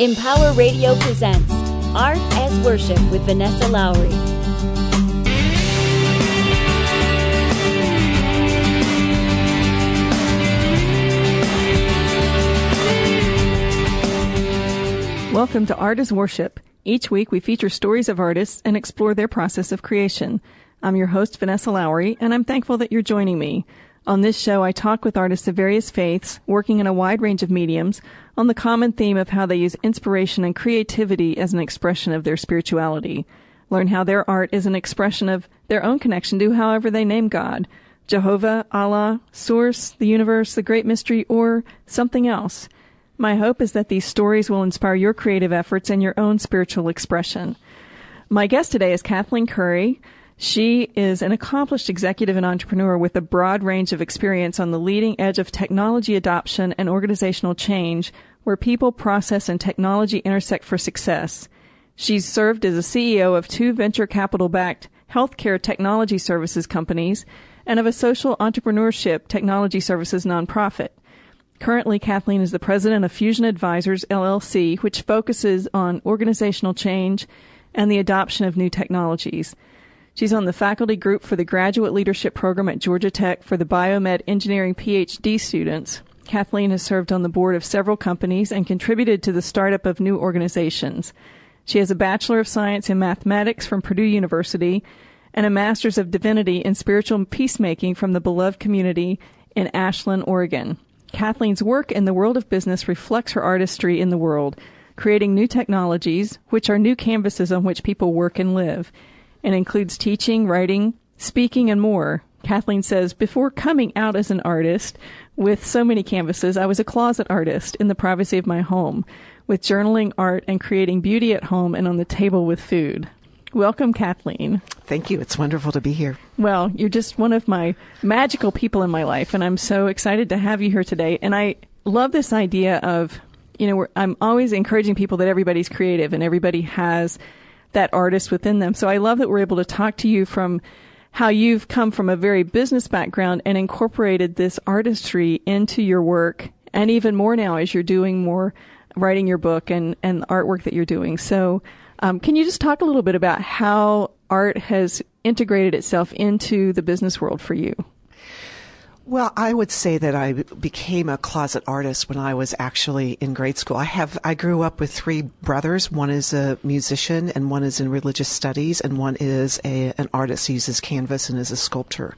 [0.00, 1.52] Empower Radio presents
[1.94, 4.08] Art as Worship with Vanessa Lowry.
[15.34, 16.60] Welcome to Art as Worship.
[16.86, 20.40] Each week we feature stories of artists and explore their process of creation.
[20.82, 23.66] I'm your host, Vanessa Lowry, and I'm thankful that you're joining me.
[24.06, 27.42] On this show, I talk with artists of various faiths, working in a wide range
[27.42, 28.00] of mediums,
[28.36, 32.24] on the common theme of how they use inspiration and creativity as an expression of
[32.24, 33.26] their spirituality.
[33.68, 37.28] Learn how their art is an expression of their own connection to however they name
[37.28, 37.68] God
[38.06, 42.68] Jehovah, Allah, Source, the universe, the great mystery, or something else.
[43.18, 46.88] My hope is that these stories will inspire your creative efforts and your own spiritual
[46.88, 47.54] expression.
[48.28, 49.98] My guest today is Kathleen Kurre.
[50.42, 54.80] She is an accomplished executive and entrepreneur with a broad range of experience on the
[54.80, 58.10] leading edge of technology adoption and organizational change
[58.44, 61.46] where people, process, and technology intersect for success.
[61.94, 67.26] She's served as a CEO of two venture capital backed healthcare technology services companies
[67.66, 70.88] and of a social entrepreneurship technology services nonprofit.
[71.58, 77.26] Currently, Kathleen is the president of Fusion Advisors LLC, which focuses on organizational change
[77.74, 79.54] and the adoption of new technologies.
[80.20, 83.64] She's on the faculty group for the Graduate Leadership Program at Georgia Tech for the
[83.64, 86.02] Biomed Engineering PhD students.
[86.26, 89.98] Kathleen has served on the board of several companies and contributed to the startup of
[89.98, 91.14] new organizations.
[91.64, 94.84] She has a Bachelor of Science in Mathematics from Purdue University
[95.32, 99.18] and a Master's of Divinity in Spiritual Peacemaking from the Beloved Community
[99.56, 100.76] in Ashland, Oregon.
[101.14, 104.60] Kathleen's work in the world of business reflects her artistry in the world,
[104.96, 108.92] creating new technologies, which are new canvases on which people work and live
[109.42, 112.22] and includes teaching, writing, speaking, and more.
[112.42, 114.98] Kathleen says, before coming out as an artist
[115.36, 119.04] with so many canvases, I was a closet artist in the privacy of my home
[119.46, 123.08] with journaling, art, and creating beauty at home and on the table with food.
[123.52, 124.62] Welcome, Kathleen.
[124.84, 125.20] Thank you.
[125.20, 126.16] It's wonderful to be here.
[126.38, 130.28] Well, you're just one of my magical people in my life, and I'm so excited
[130.28, 131.18] to have you here today.
[131.20, 133.20] And I love this idea of,
[133.58, 137.18] you know, I'm always encouraging people that everybody's creative and everybody has
[137.72, 138.74] that artist within them.
[138.74, 140.60] So I love that we're able to talk to you from
[141.12, 146.50] how you've come from a very business background and incorporated this artistry into your work
[146.72, 148.54] and even more now as you're doing more
[148.96, 151.18] writing your book and, and artwork that you're doing.
[151.18, 151.62] So,
[152.02, 156.72] um, can you just talk a little bit about how art has integrated itself into
[156.72, 157.74] the business world for you?
[159.10, 163.34] Well, I would say that I became a closet artist when I was actually in
[163.34, 163.76] grade school.
[163.76, 165.90] I have I grew up with three brothers.
[165.90, 170.08] One is a musician, and one is in religious studies, and one is a, an
[170.14, 170.46] artist.
[170.46, 172.14] He uses canvas and is a sculptor.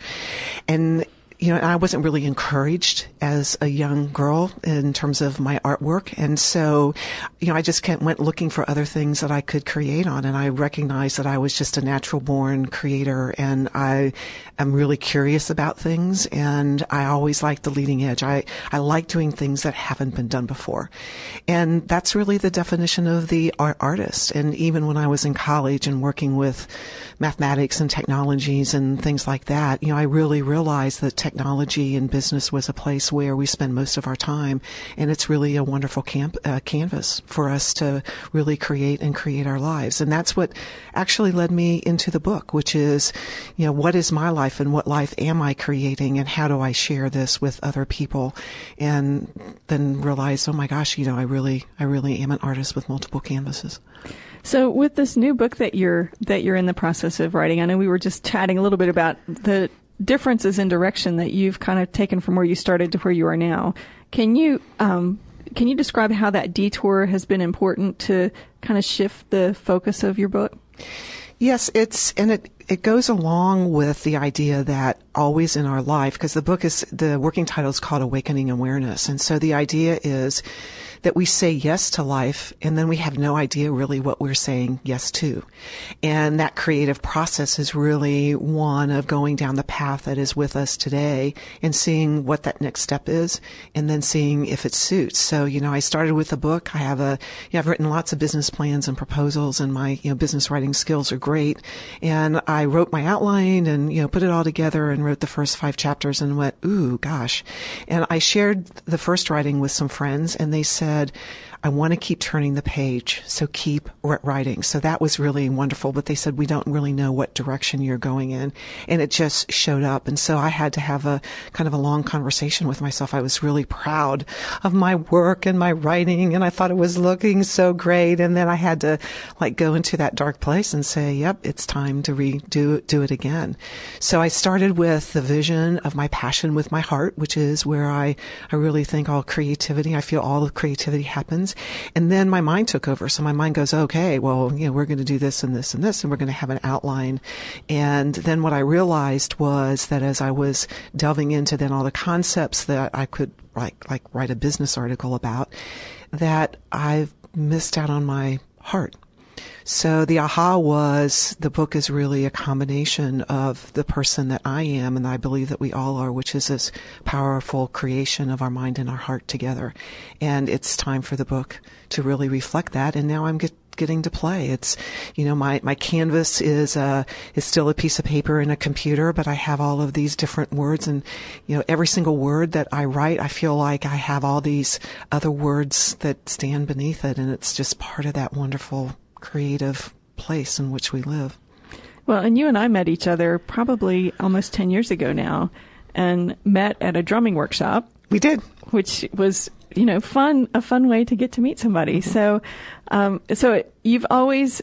[0.68, 1.06] And
[1.42, 6.16] you know, I wasn't really encouraged as a young girl in terms of my artwork.
[6.16, 6.94] And so,
[7.40, 10.24] you know, I just went looking for other things that I could create on.
[10.24, 14.12] And I recognized that I was just a natural born creator and I
[14.56, 16.26] am really curious about things.
[16.26, 18.22] And I always like the leading edge.
[18.22, 20.90] I, I like doing things that haven't been done before.
[21.48, 24.30] And that's really the definition of the art artist.
[24.30, 26.68] And even when I was in college and working with
[27.18, 32.10] mathematics and technologies and things like that, you know, I really realized that technology and
[32.10, 34.60] business was a place where we spend most of our time,
[34.96, 39.46] and it's really a wonderful camp, uh, canvas for us to really create and create
[39.46, 40.00] our lives.
[40.00, 40.52] And that's what
[40.94, 43.12] actually led me into the book, which is,
[43.56, 46.60] you know, what is my life and what life am I creating, and how do
[46.60, 48.34] I share this with other people?
[48.78, 52.74] And then realize, oh my gosh, you know, I really, I really am an artist
[52.74, 53.80] with multiple canvases.
[54.44, 57.66] So with this new book that you're that you're in the process of writing, I
[57.66, 59.70] know we were just chatting a little bit about the
[60.04, 63.26] differences in direction that you've kind of taken from where you started to where you
[63.26, 63.74] are now.
[64.10, 65.18] Can you um,
[65.54, 68.30] can you describe how that detour has been important to
[68.60, 70.56] kind of shift the focus of your book?
[71.38, 76.14] Yes, it's and it it goes along with the idea that always in our life
[76.14, 79.98] because the book is the working title is called Awakening Awareness, and so the idea
[80.02, 80.42] is
[81.02, 84.34] that we say yes to life and then we have no idea really what we're
[84.34, 85.44] saying yes to.
[86.02, 90.54] And that creative process is really one of going down the path that is with
[90.54, 93.40] us today and seeing what that next step is
[93.74, 95.18] and then seeing if it suits.
[95.18, 96.74] So, you know, I started with a book.
[96.74, 97.18] I have a,
[97.50, 100.50] you know, I've written lots of business plans and proposals and my, you know, business
[100.50, 101.58] writing skills are great.
[102.00, 105.26] And I wrote my outline and, you know, put it all together and wrote the
[105.26, 107.42] first five chapters and went, ooh, gosh.
[107.88, 111.12] And I shared the first writing with some friends and they said, said,
[111.64, 113.22] I want to keep turning the page.
[113.24, 114.62] So keep writing.
[114.62, 115.92] So that was really wonderful.
[115.92, 118.52] But they said, we don't really know what direction you're going in.
[118.88, 120.08] And it just showed up.
[120.08, 121.20] And so I had to have a
[121.52, 123.14] kind of a long conversation with myself.
[123.14, 124.24] I was really proud
[124.64, 126.34] of my work and my writing.
[126.34, 128.18] And I thought it was looking so great.
[128.18, 128.98] And then I had to
[129.40, 133.10] like go into that dark place and say, yep, it's time to redo do it
[133.10, 133.56] again.
[134.00, 137.88] So I started with the vision of my passion with my heart, which is where
[137.88, 138.16] I,
[138.50, 141.51] I really think all creativity, I feel all the creativity happens.
[141.94, 143.08] And then my mind took over.
[143.08, 145.74] So my mind goes, okay, well, you know, we're going to do this and this
[145.74, 147.20] and this, and we're going to have an outline.
[147.68, 151.90] And then what I realized was that as I was delving into then all the
[151.90, 155.52] concepts that I could like, like write a business article about,
[156.10, 158.94] that I've missed out on my heart.
[159.64, 164.62] So the aha was the book is really a combination of the person that I
[164.62, 166.72] am and I believe that we all are, which is this
[167.04, 169.72] powerful creation of our mind and our heart together.
[170.20, 171.60] And it's time for the book
[171.90, 172.96] to really reflect that.
[172.96, 174.48] And now I'm get, getting to play.
[174.48, 174.76] It's,
[175.14, 177.04] you know, my, my canvas is, uh,
[177.36, 180.16] is still a piece of paper and a computer, but I have all of these
[180.16, 181.04] different words and,
[181.46, 184.80] you know, every single word that I write, I feel like I have all these
[185.12, 187.16] other words that stand beneath it.
[187.16, 191.38] And it's just part of that wonderful creative place in which we live.
[192.06, 195.50] Well, and you and I met each other probably almost 10 years ago now
[195.94, 197.90] and met at a drumming workshop.
[198.10, 198.40] We did.
[198.70, 202.00] Which was, you know, fun, a fun way to get to meet somebody.
[202.00, 202.10] Mm-hmm.
[202.10, 202.42] So,
[202.88, 204.60] um, so you've always,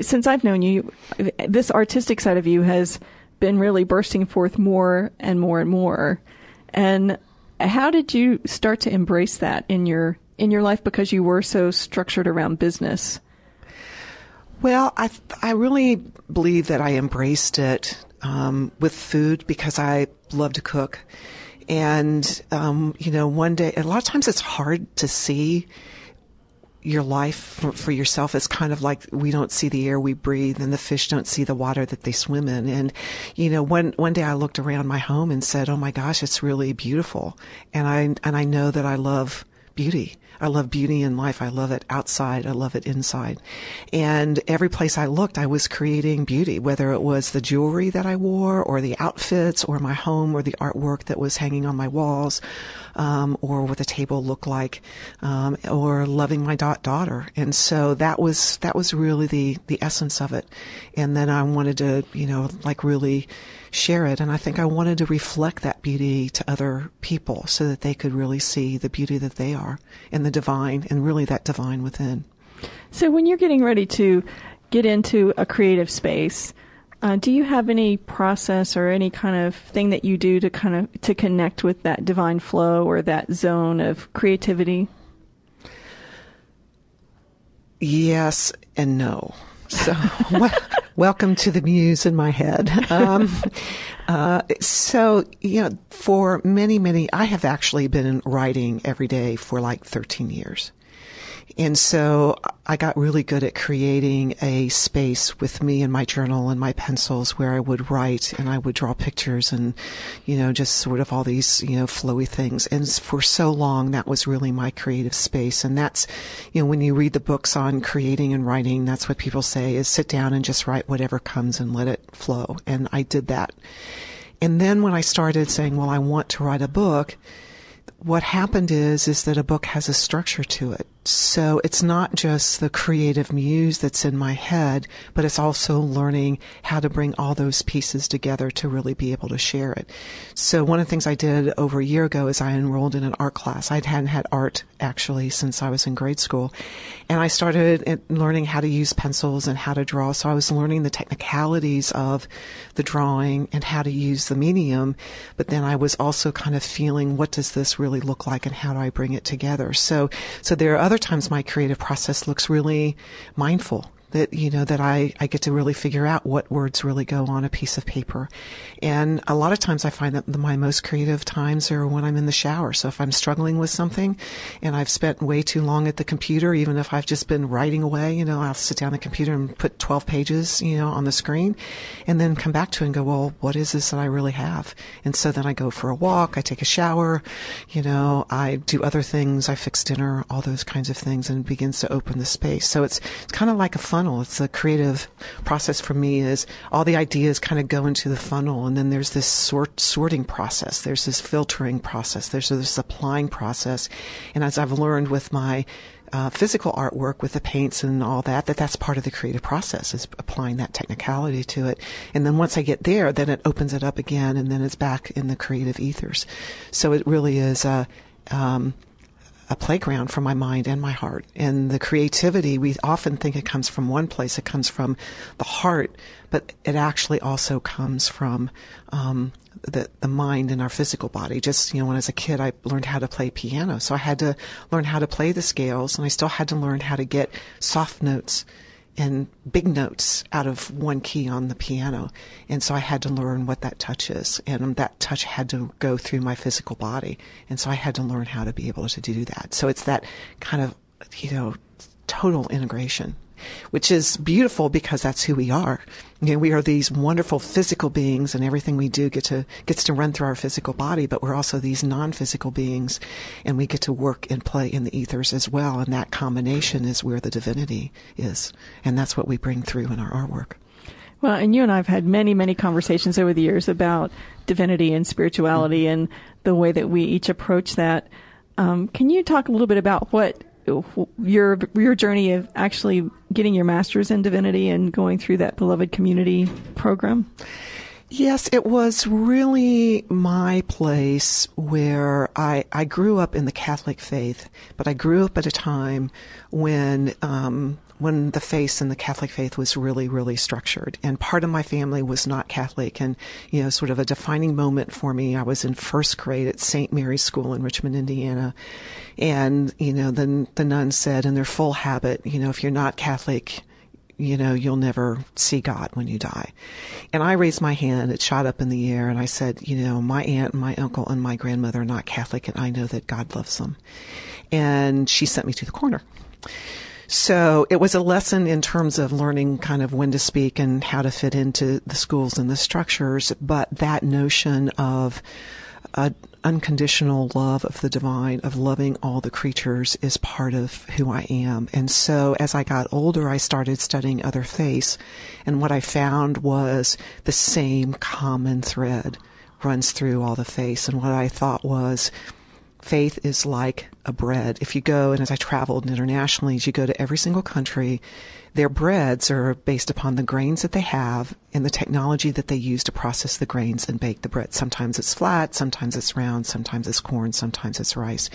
[0.00, 0.90] since I've known you,
[1.46, 2.98] this artistic side of you has
[3.40, 6.20] been really bursting forth more and more and more.
[6.70, 7.18] And
[7.60, 11.42] how did you start to embrace that in your, in your life because you were
[11.42, 13.20] so structured around business?
[14.60, 15.10] Well, I
[15.42, 15.96] I really
[16.32, 20.98] believe that I embraced it um, with food because I love to cook,
[21.68, 25.68] and um, you know, one day a lot of times it's hard to see
[26.82, 30.14] your life for, for, yourself It's kind of like we don't see the air we
[30.14, 32.68] breathe and the fish don't see the water that they swim in.
[32.68, 32.92] And,
[33.34, 36.22] you know, one, one day I looked around my home and said, Oh my gosh,
[36.22, 37.36] it's really beautiful.
[37.74, 39.44] And I, and I know that I love
[39.78, 40.16] beauty.
[40.40, 41.40] I love beauty in life.
[41.40, 42.46] I love it outside.
[42.46, 43.40] I love it inside.
[43.92, 48.04] And every place I looked, I was creating beauty, whether it was the jewelry that
[48.04, 51.76] I wore or the outfits or my home or the artwork that was hanging on
[51.76, 52.40] my walls
[52.96, 54.82] um, or what the table looked like,
[55.22, 57.28] um, or loving my da- daughter.
[57.36, 60.44] And so that was that was really the the essence of it.
[60.96, 63.28] And then I wanted to, you know, like really
[63.70, 64.20] share it.
[64.20, 67.94] And I think I wanted to reflect that beauty to other people so that they
[67.94, 69.78] could really see the beauty that they are
[70.12, 72.24] and the divine and really that divine within.
[72.90, 74.24] So when you're getting ready to
[74.70, 76.52] get into a creative space,
[77.00, 80.50] uh, do you have any process or any kind of thing that you do to
[80.50, 84.88] kind of to connect with that divine flow or that zone of creativity?
[87.80, 89.34] Yes and no.
[89.68, 89.94] So,
[90.32, 90.50] well,
[90.98, 92.68] welcome to the muse in my head.
[92.90, 93.30] Um,
[94.08, 99.60] uh, so, you know, for many, many, I have actually been writing every day for
[99.60, 100.72] like 13 years.
[101.56, 102.36] And so
[102.66, 106.72] I got really good at creating a space with me and my journal and my
[106.74, 109.74] pencils where I would write and I would draw pictures and,
[110.26, 112.66] you know, just sort of all these, you know, flowy things.
[112.68, 115.64] And for so long, that was really my creative space.
[115.64, 116.06] And that's,
[116.52, 119.74] you know, when you read the books on creating and writing, that's what people say
[119.74, 122.56] is sit down and just write whatever comes and let it flow.
[122.66, 123.52] And I did that.
[124.40, 127.16] And then when I started saying, well, I want to write a book,
[127.98, 130.86] what happened is is that a book has a structure to it.
[131.08, 136.38] So it's not just the creative muse that's in my head, but it's also learning
[136.62, 139.88] how to bring all those pieces together to really be able to share it.
[140.34, 143.04] So one of the things I did over a year ago is I enrolled in
[143.04, 143.70] an art class.
[143.70, 146.52] I hadn't had art actually since I was in grade school.
[147.08, 150.12] And I started learning how to use pencils and how to draw.
[150.12, 152.28] So I was learning the technicalities of
[152.74, 154.94] the drawing and how to use the medium.
[155.38, 158.54] But then I was also kind of feeling what does this really look like and
[158.54, 159.72] how do I bring it together?
[159.72, 160.10] So,
[160.42, 162.96] so there are other other times my creative process looks really
[163.36, 167.04] mindful that you know that I, I get to really figure out what words really
[167.04, 168.28] go on a piece of paper.
[168.82, 172.16] And a lot of times i find that my most creative times are when i'm
[172.16, 172.72] in the shower.
[172.72, 174.16] So if i'm struggling with something
[174.62, 177.82] and i've spent way too long at the computer even if i've just been writing
[177.82, 180.88] away you know i'll sit down at the computer and put 12 pages you know
[180.88, 181.56] on the screen
[182.06, 184.32] and then come back to it and go well what is this that i really
[184.32, 184.74] have?
[185.04, 187.22] And so then i go for a walk i take a shower
[187.70, 191.40] you know i do other things i fix dinner all those kinds of things and
[191.44, 192.68] it begins to open the space.
[192.68, 194.20] So it's, it's kind of like a fun funnel.
[194.20, 195.08] It's a creative
[195.44, 198.90] process for me is all the ideas kind of go into the funnel and then
[198.90, 200.82] there's this sort, sorting process.
[200.82, 202.28] There's this filtering process.
[202.28, 203.88] There's this applying process.
[204.36, 205.66] And as I've learned with my
[206.12, 209.42] uh, physical artwork with the paints and all that, that that's part of the creative
[209.42, 211.80] process is applying that technicality to it.
[212.14, 214.76] And then once I get there, then it opens it up again and then it's
[214.76, 216.24] back in the creative ethers.
[216.70, 217.88] So it really is a,
[218.30, 218.74] um,
[219.50, 221.24] a playground for my mind and my heart.
[221.34, 224.96] And the creativity, we often think it comes from one place, it comes from
[225.38, 225.94] the heart,
[226.30, 228.50] but it actually also comes from
[228.90, 231.40] um, the the mind and our physical body.
[231.40, 233.94] Just you know, when I was a kid, I learned how to play piano, so
[233.94, 234.36] I had to
[234.70, 237.30] learn how to play the scales, and I still had to learn how to get
[237.58, 238.44] soft notes
[238.98, 242.10] and big notes out of one key on the piano.
[242.48, 244.40] And so I had to learn what that touch is.
[244.46, 247.18] And that touch had to go through my physical body.
[247.48, 249.54] And so I had to learn how to be able to do that.
[249.54, 250.04] So it's that
[250.40, 250.74] kind of,
[251.16, 251.54] you know,
[252.06, 253.14] total integration
[253.70, 255.80] which is beautiful because that's who we are.
[256.20, 259.84] You know, we are these wonderful physical beings and everything we do get to, gets
[259.84, 262.98] to run through our physical body, but we're also these non-physical beings
[263.44, 265.78] and we get to work and play in the ethers as well.
[265.78, 268.52] And that combination is where the divinity is.
[268.84, 270.52] And that's what we bring through in our artwork.
[271.20, 274.12] Well, and you and I have had many, many conversations over the years about
[274.46, 276.02] divinity and spirituality mm-hmm.
[276.02, 276.08] and
[276.44, 278.08] the way that we each approach that.
[278.56, 280.42] Um, can you talk a little bit about what
[281.22, 285.92] your your journey of actually getting your master's in divinity and going through that beloved
[285.92, 287.30] community program?
[288.10, 294.48] Yes, it was really my place where I, I grew up in the Catholic faith,
[294.78, 296.10] but I grew up at a time
[296.50, 300.98] when um, when the faith and the Catholic faith was really, really structured.
[301.02, 303.00] And part of my family was not Catholic.
[303.00, 303.16] And,
[303.50, 306.60] you know, sort of a defining moment for me, I was in first grade at
[306.60, 306.92] St.
[306.92, 308.54] Mary's School in Richmond, Indiana.
[309.18, 312.72] And, you know, then the nuns said in their full habit, you know, if you're
[312.72, 313.62] not Catholic,
[314.18, 316.52] you know, you'll never see God when you die.
[317.12, 319.76] And I raised my hand, it shot up in the air, and I said, you
[319.76, 322.86] know, my aunt and my uncle and my grandmother are not Catholic, and I know
[322.86, 323.76] that God loves them.
[324.50, 326.02] And she sent me to the corner.
[327.06, 330.84] So it was a lesson in terms of learning kind of when to speak and
[330.84, 333.32] how to fit into the schools and the structures.
[333.40, 335.22] But that notion of
[335.94, 336.12] a
[336.44, 341.26] unconditional love of the divine, of loving all the creatures is part of who I
[341.30, 341.68] am.
[341.72, 344.98] And so as I got older, I started studying other faiths.
[345.44, 349.18] And what I found was the same common thread
[349.62, 350.88] runs through all the faiths.
[350.88, 352.10] And what I thought was,
[352.80, 354.58] faith is like a bread.
[354.60, 358.00] If you go, and as I traveled internationally, as you go to every single country,
[358.58, 362.56] their breads are based upon the grains that they have and the technology that they
[362.56, 364.52] use to process the grains and bake the bread.
[364.52, 368.28] Sometimes it's flat, sometimes it's round, sometimes it's corn, sometimes it's rice.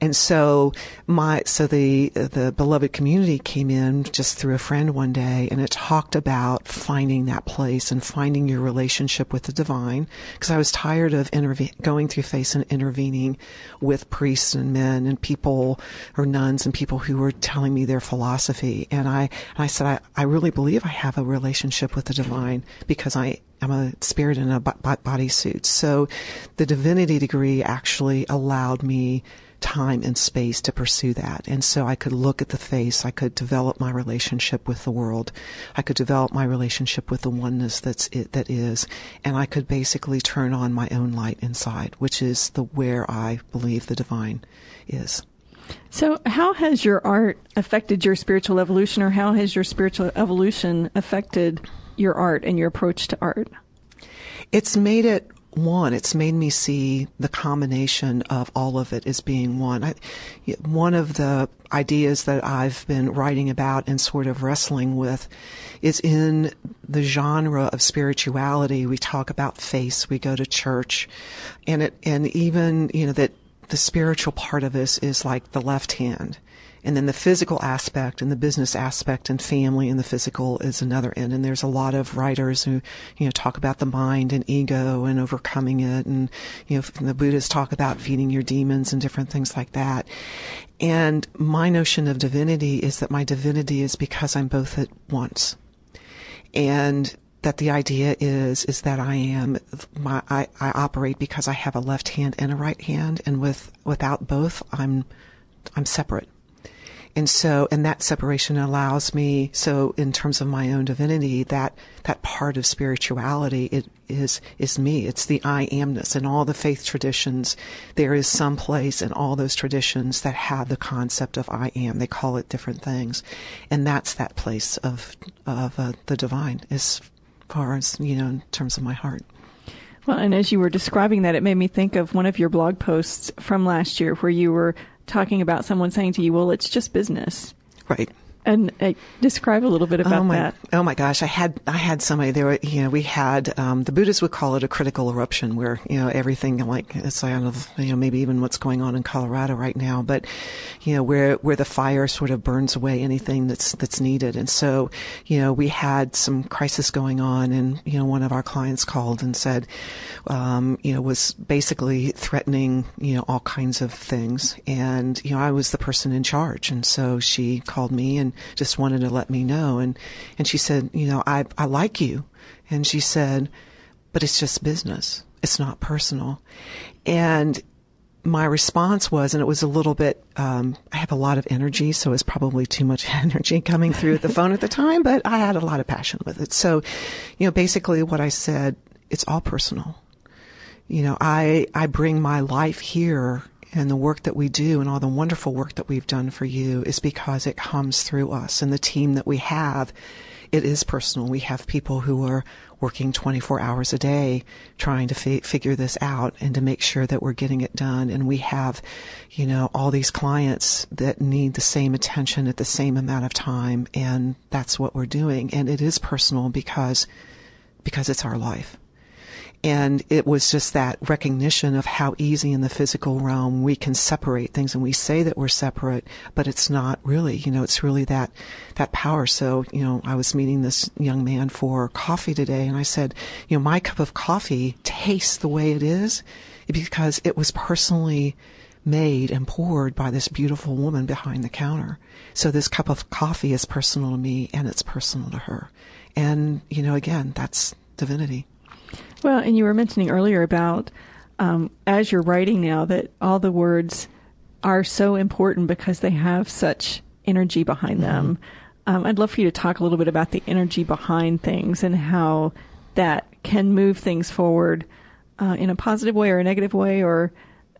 [0.00, 0.72] And so
[1.06, 5.60] my, so the, the beloved community came in just through a friend one day and
[5.60, 10.06] it talked about finding that place and finding your relationship with the divine.
[10.38, 13.38] Cause I was tired of interve- going through face and intervening
[13.80, 15.80] with priests and men and people
[16.16, 18.86] or nuns and people who were telling me their philosophy.
[18.92, 22.14] And I, and I said, I, I really believe I have a relationship with the
[22.14, 25.66] divine because I am a spirit in a body suit.
[25.66, 26.08] So
[26.56, 29.22] the divinity degree actually allowed me
[29.60, 31.48] time and space to pursue that.
[31.48, 34.90] And so I could look at the face, I could develop my relationship with the
[34.90, 35.32] world,
[35.76, 38.86] I could develop my relationship with the oneness that's it that is,
[39.24, 43.40] and I could basically turn on my own light inside, which is the where I
[43.50, 44.44] believe the divine
[44.86, 45.22] is.
[45.90, 50.90] So, how has your art affected your spiritual evolution, or how has your spiritual evolution
[50.94, 51.60] affected
[51.96, 53.48] your art and your approach to art?
[54.52, 55.94] It's made it one.
[55.94, 59.82] It's made me see the combination of all of it as being one.
[59.82, 59.94] I,
[60.64, 65.28] one of the ideas that I've been writing about and sort of wrestling with
[65.80, 66.52] is in
[66.86, 68.86] the genre of spirituality.
[68.86, 71.08] We talk about faith, we go to church,
[71.66, 73.32] and it, and even, you know, that
[73.68, 76.38] the spiritual part of this is like the left hand
[76.86, 80.80] and then the physical aspect and the business aspect and family and the physical is
[80.80, 81.32] another end.
[81.32, 82.80] And there's a lot of writers who,
[83.16, 86.06] you know, talk about the mind and ego and overcoming it.
[86.06, 86.30] And,
[86.68, 90.06] you know, the Buddhists talk about feeding your demons and different things like that.
[90.78, 95.56] And my notion of divinity is that my divinity is because I'm both at once.
[96.54, 97.12] And
[97.46, 99.56] that the idea is is that I am
[99.96, 103.40] my I, I operate because I have a left hand and a right hand and
[103.40, 105.04] with without both I'm
[105.76, 106.28] I'm separate.
[107.14, 111.72] And so, and that separation allows me, so in terms of my own divinity, that,
[112.02, 115.06] that part of spirituality, it is, is me.
[115.06, 116.14] It's the I amness.
[116.14, 117.56] In all the faith traditions,
[117.94, 122.00] there is some place in all those traditions that have the concept of I am.
[122.00, 123.22] They call it different things.
[123.70, 127.00] And that's that place of, of uh, the divine as
[127.48, 129.22] far as, you know, in terms of my heart.
[130.06, 132.48] Well, and as you were describing that, it made me think of one of your
[132.48, 134.74] blog posts from last year where you were
[135.06, 137.54] talking about someone saying to you, "Well, it's just business."
[137.88, 138.10] Right.
[138.46, 140.54] And uh, describe a little bit about oh my, that.
[140.72, 142.58] Oh my gosh, I had I had somebody there.
[142.62, 145.98] You know, we had um, the Buddhists would call it a critical eruption, where you
[145.98, 149.54] know everything like it's kind of you know maybe even what's going on in Colorado
[149.54, 150.26] right now, but
[150.82, 154.36] you know where where the fire sort of burns away anything that's that's needed.
[154.36, 154.90] And so
[155.26, 158.84] you know we had some crisis going on, and you know one of our clients
[158.84, 159.66] called and said,
[160.28, 165.38] um, you know, was basically threatening you know all kinds of things, and you know
[165.38, 169.10] I was the person in charge, and so she called me and just wanted to
[169.10, 169.78] let me know.
[169.78, 169.98] And,
[170.38, 172.24] and she said, you know, I, I like you.
[172.70, 173.48] And she said,
[174.12, 175.24] but it's just business.
[175.42, 176.40] It's not personal.
[177.04, 177.62] And
[178.26, 181.46] my response was, and it was a little bit, um, I have a lot of
[181.48, 185.22] energy, so it's probably too much energy coming through the phone at the time, but
[185.24, 186.52] I had a lot of passion with it.
[186.52, 186.82] So,
[187.38, 188.76] you know, basically what I said,
[189.10, 190.02] it's all personal.
[190.88, 193.42] You know, I, I bring my life here
[193.72, 196.44] and the work that we do and all the wonderful work that we've done for
[196.44, 199.92] you is because it comes through us and the team that we have.
[200.52, 201.28] It is personal.
[201.28, 202.44] We have people who are
[202.80, 204.44] working 24 hours a day
[204.78, 208.10] trying to fi- figure this out and to make sure that we're getting it done.
[208.10, 208.80] And we have,
[209.30, 213.32] you know, all these clients that need the same attention at the same amount of
[213.32, 213.86] time.
[213.94, 215.52] And that's what we're doing.
[215.52, 217.06] And it is personal because,
[217.82, 218.76] because it's our life.
[219.66, 223.94] And it was just that recognition of how easy in the physical realm we can
[223.94, 226.06] separate things and we say that we're separate,
[226.36, 228.30] but it's not really, you know, it's really that,
[228.76, 229.26] that power.
[229.26, 233.12] So, you know, I was meeting this young man for coffee today and I said,
[233.48, 236.22] you know, my cup of coffee tastes the way it is
[236.68, 238.36] because it was personally
[238.84, 241.98] made and poured by this beautiful woman behind the counter.
[242.34, 245.70] So this cup of coffee is personal to me and it's personal to her.
[246.14, 248.46] And, you know, again, that's divinity.
[249.22, 250.90] Well, and you were mentioning earlier about
[251.38, 254.08] um, as you're writing now that all the words
[254.62, 258.36] are so important because they have such energy behind them.
[258.36, 258.96] Mm-hmm.
[258.96, 261.82] Um, I'd love for you to talk a little bit about the energy behind things
[261.82, 262.52] and how
[262.94, 264.84] that can move things forward
[265.38, 267.32] uh, in a positive way or a negative way, or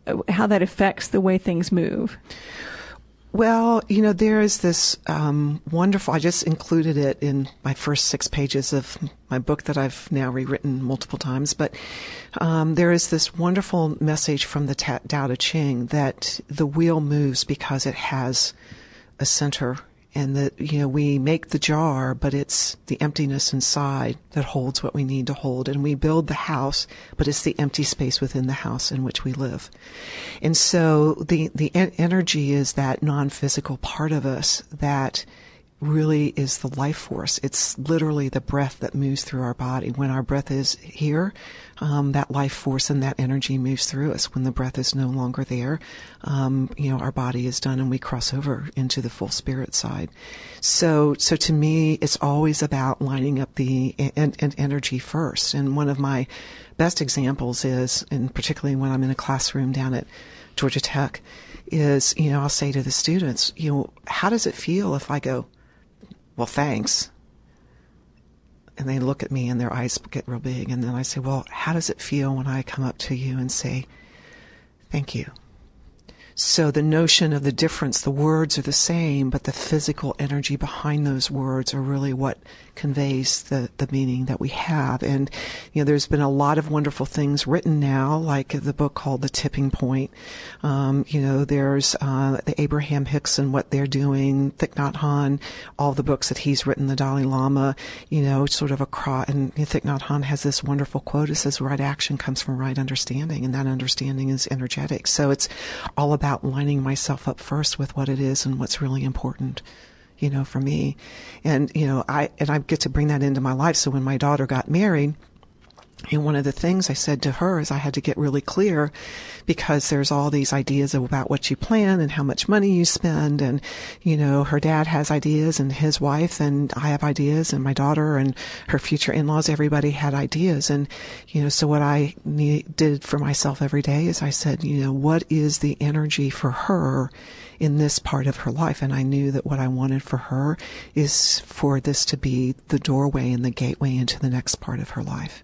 [0.05, 2.17] uh, how that affects the way things move.
[3.33, 6.13] Well, you know, there is this um, wonderful.
[6.13, 8.97] I just included it in my first six pages of
[9.29, 11.53] my book that I've now rewritten multiple times.
[11.53, 11.75] But
[12.39, 17.43] um, there is this wonderful message from the Tao Te Ching that the wheel moves
[17.43, 18.53] because it has
[19.19, 19.77] a center
[20.15, 24.81] and that you know we make the jar but it's the emptiness inside that holds
[24.81, 25.69] what we need to hold.
[25.69, 29.23] And we build the house but it's the empty space within the house in which
[29.23, 29.69] we live.
[30.41, 35.25] And so the the energy is that non-physical part of us that
[35.79, 37.39] really is the life force.
[37.43, 39.89] It's literally the breath that moves through our body.
[39.89, 41.33] When our breath is here,
[41.79, 44.33] um, that life force and that energy moves through us.
[44.33, 45.79] When the breath is no longer there,
[46.23, 49.75] um, you know, our body is done and we cross over into the full spirit
[49.75, 50.09] side.
[50.61, 55.53] So, so to me, it's always about lining up the and, and energy first.
[55.53, 56.25] And one of my
[56.77, 60.07] best examples is, and particularly when I'm in a classroom down at
[60.55, 61.21] Georgia Tech,
[61.71, 65.11] is, you know, I'll say to the students, you know, how does it feel if
[65.11, 65.45] I go,
[66.37, 67.11] well, thanks.
[68.77, 70.69] And they look at me and their eyes get real big.
[70.69, 73.39] And then I say, well, how does it feel when I come up to you
[73.39, 73.85] and say,
[74.91, 75.29] thank you?
[76.39, 80.55] So the notion of the difference, the words are the same, but the physical energy
[80.55, 82.37] behind those words are really what
[82.75, 85.01] conveys the, the meaning that we have.
[85.01, 85.31] And,
[85.73, 89.23] you know, there's been a lot of wonderful things written now, like the book called
[89.23, 90.11] The Tipping Point.
[90.61, 95.39] Um, you know, there's, uh, the Abraham Hicks and what they're doing, Thich Nhat Hanh,
[95.79, 97.75] all the books that he's written, the Dalai Lama,
[98.09, 101.31] you know, sort of across, and Thich Nhat Hanh has this wonderful quote.
[101.31, 105.07] It says, right action comes from right understanding, and that understanding is energetic.
[105.07, 105.49] So it's
[105.97, 109.61] all about about lining myself up first with what it is and what's really important
[110.19, 110.97] you know for me.
[111.43, 113.75] And you know i and i get to bring that into my life.
[113.75, 115.15] So when my daughter got married
[116.11, 118.39] and one of the things I said to her is I had to get really
[118.39, 118.91] clear
[119.45, 123.41] because there's all these ideas about what you plan and how much money you spend.
[123.41, 123.61] And,
[124.03, 127.73] you know, her dad has ideas and his wife and I have ideas and my
[127.73, 128.35] daughter and
[128.67, 130.69] her future in-laws, everybody had ideas.
[130.69, 130.87] And,
[131.29, 134.83] you know, so what I need, did for myself every day is I said, you
[134.83, 137.09] know, what is the energy for her
[137.59, 138.81] in this part of her life.
[138.81, 140.57] And I knew that what I wanted for her
[140.95, 144.91] is for this to be the doorway and the gateway into the next part of
[144.91, 145.43] her life.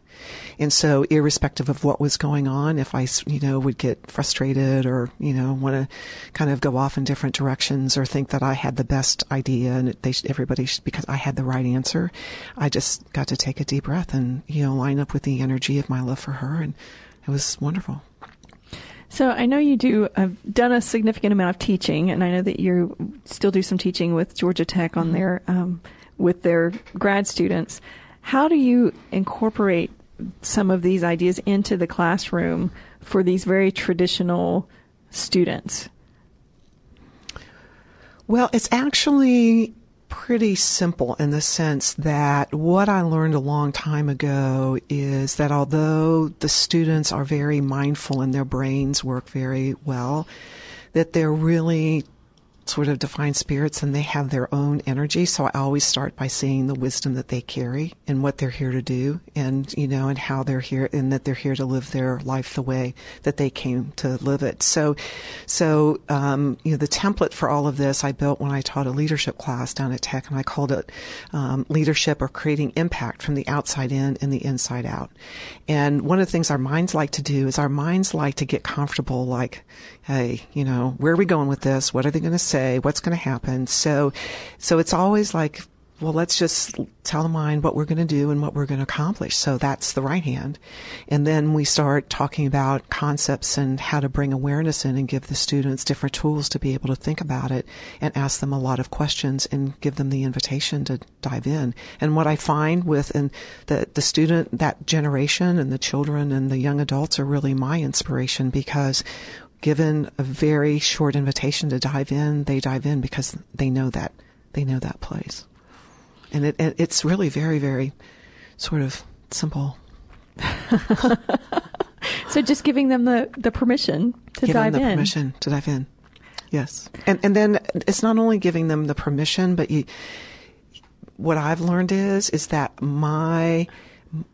[0.59, 4.85] And so, irrespective of what was going on, if I, you know, would get frustrated
[4.85, 5.95] or, you know, want to
[6.33, 9.73] kind of go off in different directions or think that I had the best idea
[9.73, 12.11] and they should, everybody should, because I had the right answer,
[12.55, 15.41] I just got to take a deep breath and, you know, line up with the
[15.41, 16.61] energy of my love for her.
[16.61, 16.75] And
[17.27, 18.01] it was wonderful.
[19.13, 22.41] So I know you do have done a significant amount of teaching, and I know
[22.41, 25.81] that you still do some teaching with Georgia Tech on their um,
[26.17, 27.79] with their grad students.
[28.21, 29.91] How do you incorporate
[30.41, 32.71] some of these ideas into the classroom
[33.01, 34.67] for these very traditional
[35.11, 35.89] students?
[38.25, 39.75] Well, it's actually
[40.13, 45.51] pretty simple in the sense that what I learned a long time ago is that
[45.51, 50.27] although the students are very mindful and their brains work very well,
[50.91, 52.03] that they're really
[52.65, 55.25] sort of divine spirits and they have their own energy.
[55.25, 58.71] So I always start by seeing the wisdom that they carry and what they're here
[58.71, 61.91] to do and, you know, and how they're here and that they're here to live
[61.91, 64.63] their life the way that they came to live it.
[64.63, 64.95] So,
[65.45, 68.87] so, um, you know, the template for all of this I built when I taught
[68.87, 70.91] a leadership class down at Tech and I called it,
[71.31, 75.11] um, leadership or creating impact from the outside in and the inside out.
[75.67, 78.45] And one of the things our minds like to do is our minds like to
[78.45, 79.63] get comfortable like,
[80.03, 81.93] hey, you know, where are we going with this?
[81.93, 82.79] What are they going to say?
[82.79, 83.67] What's going to happen?
[83.67, 84.11] So,
[84.57, 85.61] so it's always like,
[86.03, 88.79] well, let's just tell the mind what we're going to do and what we're going
[88.79, 89.35] to accomplish.
[89.35, 90.59] So that's the right hand.
[91.07, 95.27] And then we start talking about concepts and how to bring awareness in and give
[95.27, 97.65] the students different tools to be able to think about it
[98.01, 101.73] and ask them a lot of questions and give them the invitation to dive in.
[102.01, 103.31] And what I find with and
[103.67, 107.79] the, the student, that generation and the children and the young adults are really my
[107.79, 109.03] inspiration because
[109.63, 114.11] given a very short invitation to dive in, they dive in because they know that
[114.51, 115.45] they know that place,
[116.31, 117.93] and it, it it's really very very
[118.57, 119.77] sort of simple.
[122.29, 124.95] so just giving them the, the permission to Give dive them the in.
[124.95, 125.87] permission to dive in.
[126.51, 129.85] Yes, and and then it's not only giving them the permission, but you.
[131.15, 133.67] What I've learned is is that my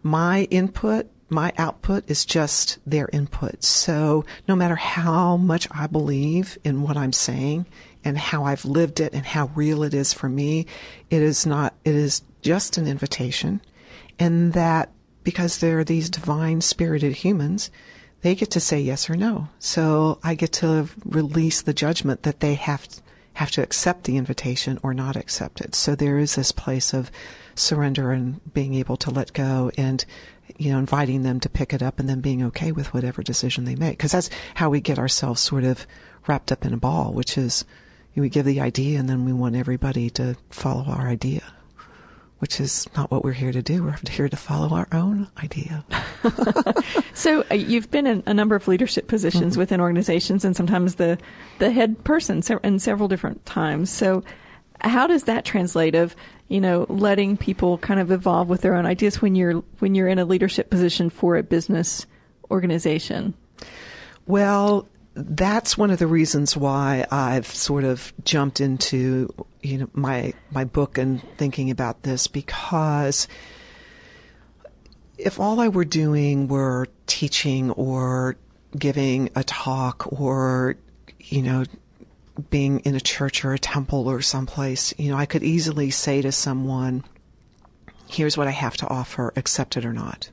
[0.01, 3.63] my input my output is just their input.
[3.63, 7.65] So no matter how much I believe in what I'm saying
[8.03, 10.65] and how I've lived it and how real it is for me,
[11.09, 13.61] it is not, it is just an invitation.
[14.17, 14.91] And that
[15.23, 17.69] because they're these divine spirited humans,
[18.21, 19.47] they get to say yes or no.
[19.59, 22.87] So I get to release the judgment that they have
[23.39, 25.73] have to accept the invitation or not accept it.
[25.73, 27.09] So there is this place of
[27.55, 30.03] surrender and being able to let go and
[30.57, 33.63] you know, inviting them to pick it up and then being okay with whatever decision
[33.63, 33.97] they make.
[33.97, 35.87] Because that's how we get ourselves sort of
[36.27, 37.63] wrapped up in a ball, which is
[38.13, 41.43] we give the idea and then we want everybody to follow our idea,
[42.39, 43.83] which is not what we're here to do.
[43.83, 45.85] We're here to follow our own idea.
[47.13, 49.59] so uh, you've been in a number of leadership positions mm-hmm.
[49.59, 51.17] within organizations and sometimes the,
[51.59, 53.89] the head person in several different times.
[53.89, 54.23] So
[54.81, 56.15] how does that translate of
[56.49, 60.07] you know, letting people kind of evolve with their own ideas when you're when you're
[60.07, 62.05] in a leadership position for a business
[62.51, 63.35] organization?
[64.25, 70.33] Well, that's one of the reasons why I've sort of jumped into you know my
[70.51, 73.27] my book and thinking about this because
[75.17, 78.37] if all I were doing were teaching or
[78.77, 80.75] giving a talk or
[81.19, 81.65] you know
[82.49, 86.21] being in a church or a temple or someplace, you know, I could easily say
[86.21, 87.03] to someone,
[88.07, 90.29] here's what I have to offer, accept it or not.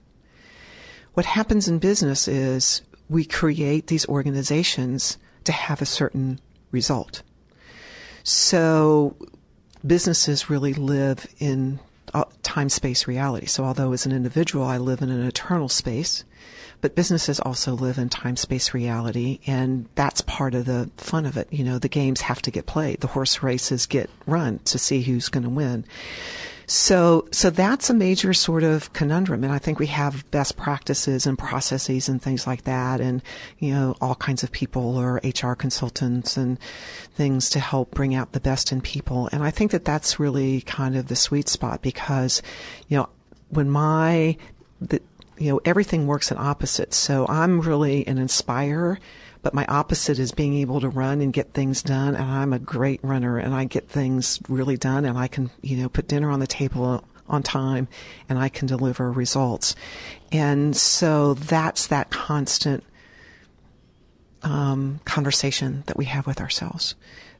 [1.14, 7.22] What happens in business is we create these organizations to have a certain result.
[8.28, 9.14] So
[9.86, 11.78] businesses really live in
[12.12, 13.46] uh, time space reality.
[13.46, 16.24] So although as an individual I live in an eternal space,
[16.80, 21.36] but businesses also live in time space reality, and that's part of the fun of
[21.36, 21.46] it.
[21.52, 25.02] You know, the games have to get played, the horse races get run to see
[25.02, 25.84] who's going to win.
[26.68, 29.44] So, so that's a major sort of conundrum.
[29.44, 33.00] And I think we have best practices and processes and things like that.
[33.00, 33.22] And,
[33.59, 36.59] you know, all kinds of people or HR consultants and
[37.14, 39.29] things to help bring out the best in people.
[39.31, 42.42] And I think that that's really kind of the sweet spot because,
[42.88, 43.09] you know,
[43.50, 44.37] when my,
[44.81, 45.00] the,
[45.38, 46.96] you know, everything works in opposites.
[46.96, 48.98] So I'm really an inspirer,
[49.46, 52.16] but my opposite is being able to run and get things done.
[52.16, 55.76] And I'm a great runner and I get things really done and I can, you
[55.76, 57.87] know, put dinner on the table on time
[58.28, 59.76] and I can deliver results.
[60.32, 62.82] And so that's that constant
[64.42, 66.96] um, conversation that we have with ourselves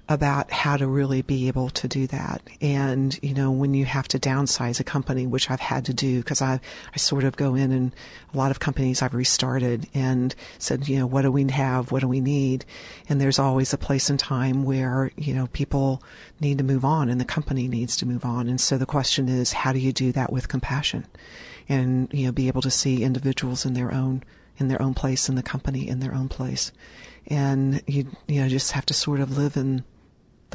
[0.09, 2.41] about how to really be able to do that.
[2.61, 6.19] And, you know, when you have to downsize a company, which I've had to do
[6.19, 6.61] because I,
[6.95, 7.93] I sort of go in and
[8.33, 11.91] a lot of companies I've restarted and said, you know, what do we have?
[11.91, 12.65] What do we need?
[13.09, 16.01] And there's always a place and time where, you know, people
[16.41, 18.49] need to move on and the company needs to move on.
[18.49, 21.05] And so the question is, how do you do that with compassion?
[21.69, 24.23] And, you know, be able to see individuals in their own
[24.59, 26.73] in their own place in the company in their own place.
[27.27, 29.85] And you, you know, just have to sort of live in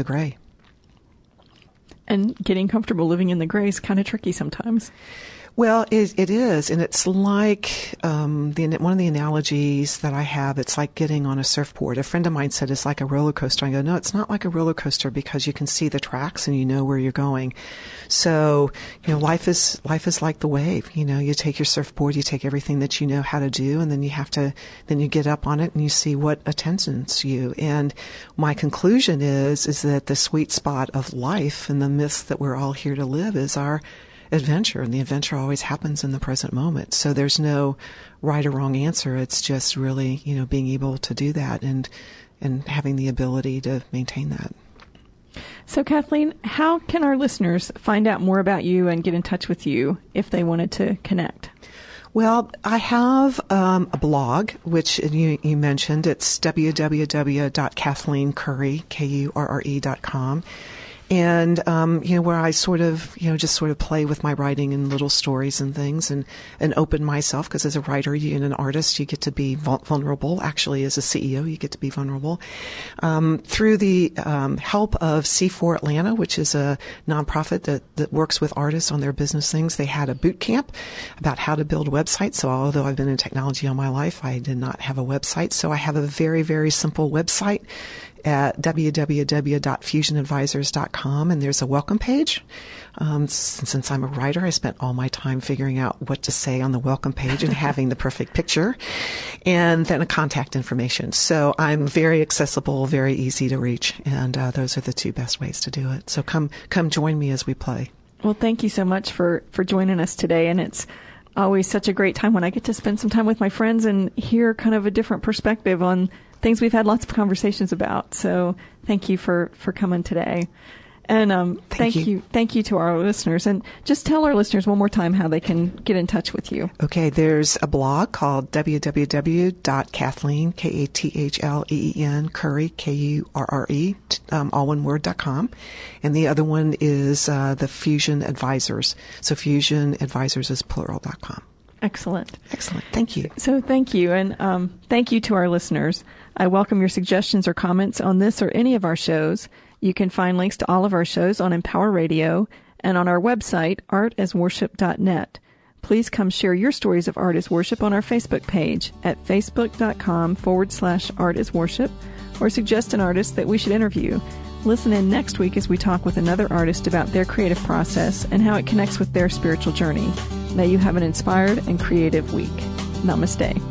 [0.01, 0.37] the gray.
[2.07, 4.91] And getting comfortable living in the gray is kind of tricky sometimes.
[5.62, 10.24] Well, it, it is, and it's like um, the one of the analogies that I
[10.24, 10.58] have.
[10.58, 12.00] It's like getting on a surfboard.
[12.00, 13.67] A friend of mine said it's like a roller coaster.
[13.67, 16.47] I go, no, it's not like a roller coaster because you can see the tracks
[16.47, 17.54] and you know where you're going.
[18.08, 18.71] So,
[19.06, 20.89] you know, life is life is like the wave.
[20.95, 23.82] You know, you take your surfboard, you take everything that you know how to do,
[23.82, 24.56] and then you have to
[24.88, 27.54] then you get up on it and you see what attends you.
[27.60, 27.93] And
[28.36, 32.56] my conclusion is is that the sweet spot of life and the myths that we're
[32.56, 33.80] all here to live is our
[34.31, 36.93] adventure, and the adventure always happens in the present moment.
[36.93, 37.77] So there's no
[38.21, 39.17] right or wrong answer.
[39.17, 41.89] It's just really, you know, being able to do that and
[42.39, 44.53] and having the ability to maintain that.
[45.65, 49.47] So, Kathleen, how can our listeners find out more about you and get in touch
[49.47, 51.51] with you if they wanted to connect?
[52.13, 56.05] Well, I have um, a blog, which you, you mentioned.
[56.07, 60.43] It's www.kathleenkurre, K-U-R-R-E dot com
[61.12, 64.24] and um, you know where I sort of you know just sort of play with
[64.24, 66.24] my writing and little stories and things and
[66.62, 69.56] and open myself because as a writer you, and an artist you get to be
[69.56, 70.41] vulnerable.
[70.41, 72.39] Actually, as a CEO, you get to be vulnerable
[73.04, 76.78] um, through the um, help of C4 Atlanta, which is a
[77.10, 79.76] nonprofit that that works with artists on their business things.
[79.76, 80.71] They had a boot camp
[81.17, 82.36] about how to build websites.
[82.36, 85.52] So although I've been in technology all my life, I did not have a website.
[85.52, 87.65] So I have a very very simple website
[88.25, 92.43] at www.fusionadvisors.com, and there's a welcome page.
[92.97, 96.62] Um, since I'm a writer, I spent all my time figuring out what to say
[96.62, 98.75] on the welcome page and having the perfect picture,
[99.45, 101.12] and then a contact information.
[101.12, 105.39] So I'm very accessible, very easy to reach, and uh, those are the two best
[105.39, 106.10] ways to do it.
[106.10, 107.91] So come come join me as we play.
[108.23, 110.86] Well, thank you so much for for joining us today, and it's
[111.36, 113.86] always such a great time when I get to spend some time with my friends
[113.86, 116.10] and hear kind of a different perspective on
[116.41, 118.13] things we've had lots of conversations about.
[118.13, 120.47] So thank you for, for coming today.
[121.06, 122.04] And um, thank, thank you.
[122.04, 122.23] you.
[122.32, 123.45] thank you to our listeners.
[123.45, 126.54] And just tell our listeners one more time how they can get in touch with
[126.54, 126.69] you.
[126.82, 133.95] Okay, there's a blog called www.kathleen, K-A-T-H-L-E-E-N, Kurre, K-U-R-R-E,
[134.32, 135.49] um, all one word, dot com.
[136.01, 138.95] And the other one is uh, the Fusion Advisors.
[139.19, 141.43] So Fusion Advisors is plural dot com.
[141.82, 142.38] Excellent.
[142.51, 142.86] Excellent.
[142.91, 143.32] Thank you.
[143.38, 144.13] So thank you.
[144.13, 146.04] And um, thank you to our listeners.
[146.41, 149.47] I welcome your suggestions or comments on this or any of our shows.
[149.80, 152.47] You can find links to all of our shows on Empower Radio
[152.80, 155.38] and on our website, artasworship.net.
[155.84, 160.34] Please come share your stories of art as worship on our Facebook page at facebook.com
[160.34, 161.91] forward slash art as worship
[162.39, 164.19] or suggest an artist that we should interview.
[164.65, 168.41] Listen in next week as we talk with another artist about their creative process and
[168.41, 170.12] how it connects with their spiritual journey.
[170.56, 172.49] May you have an inspired and creative week.
[173.04, 173.70] Namaste.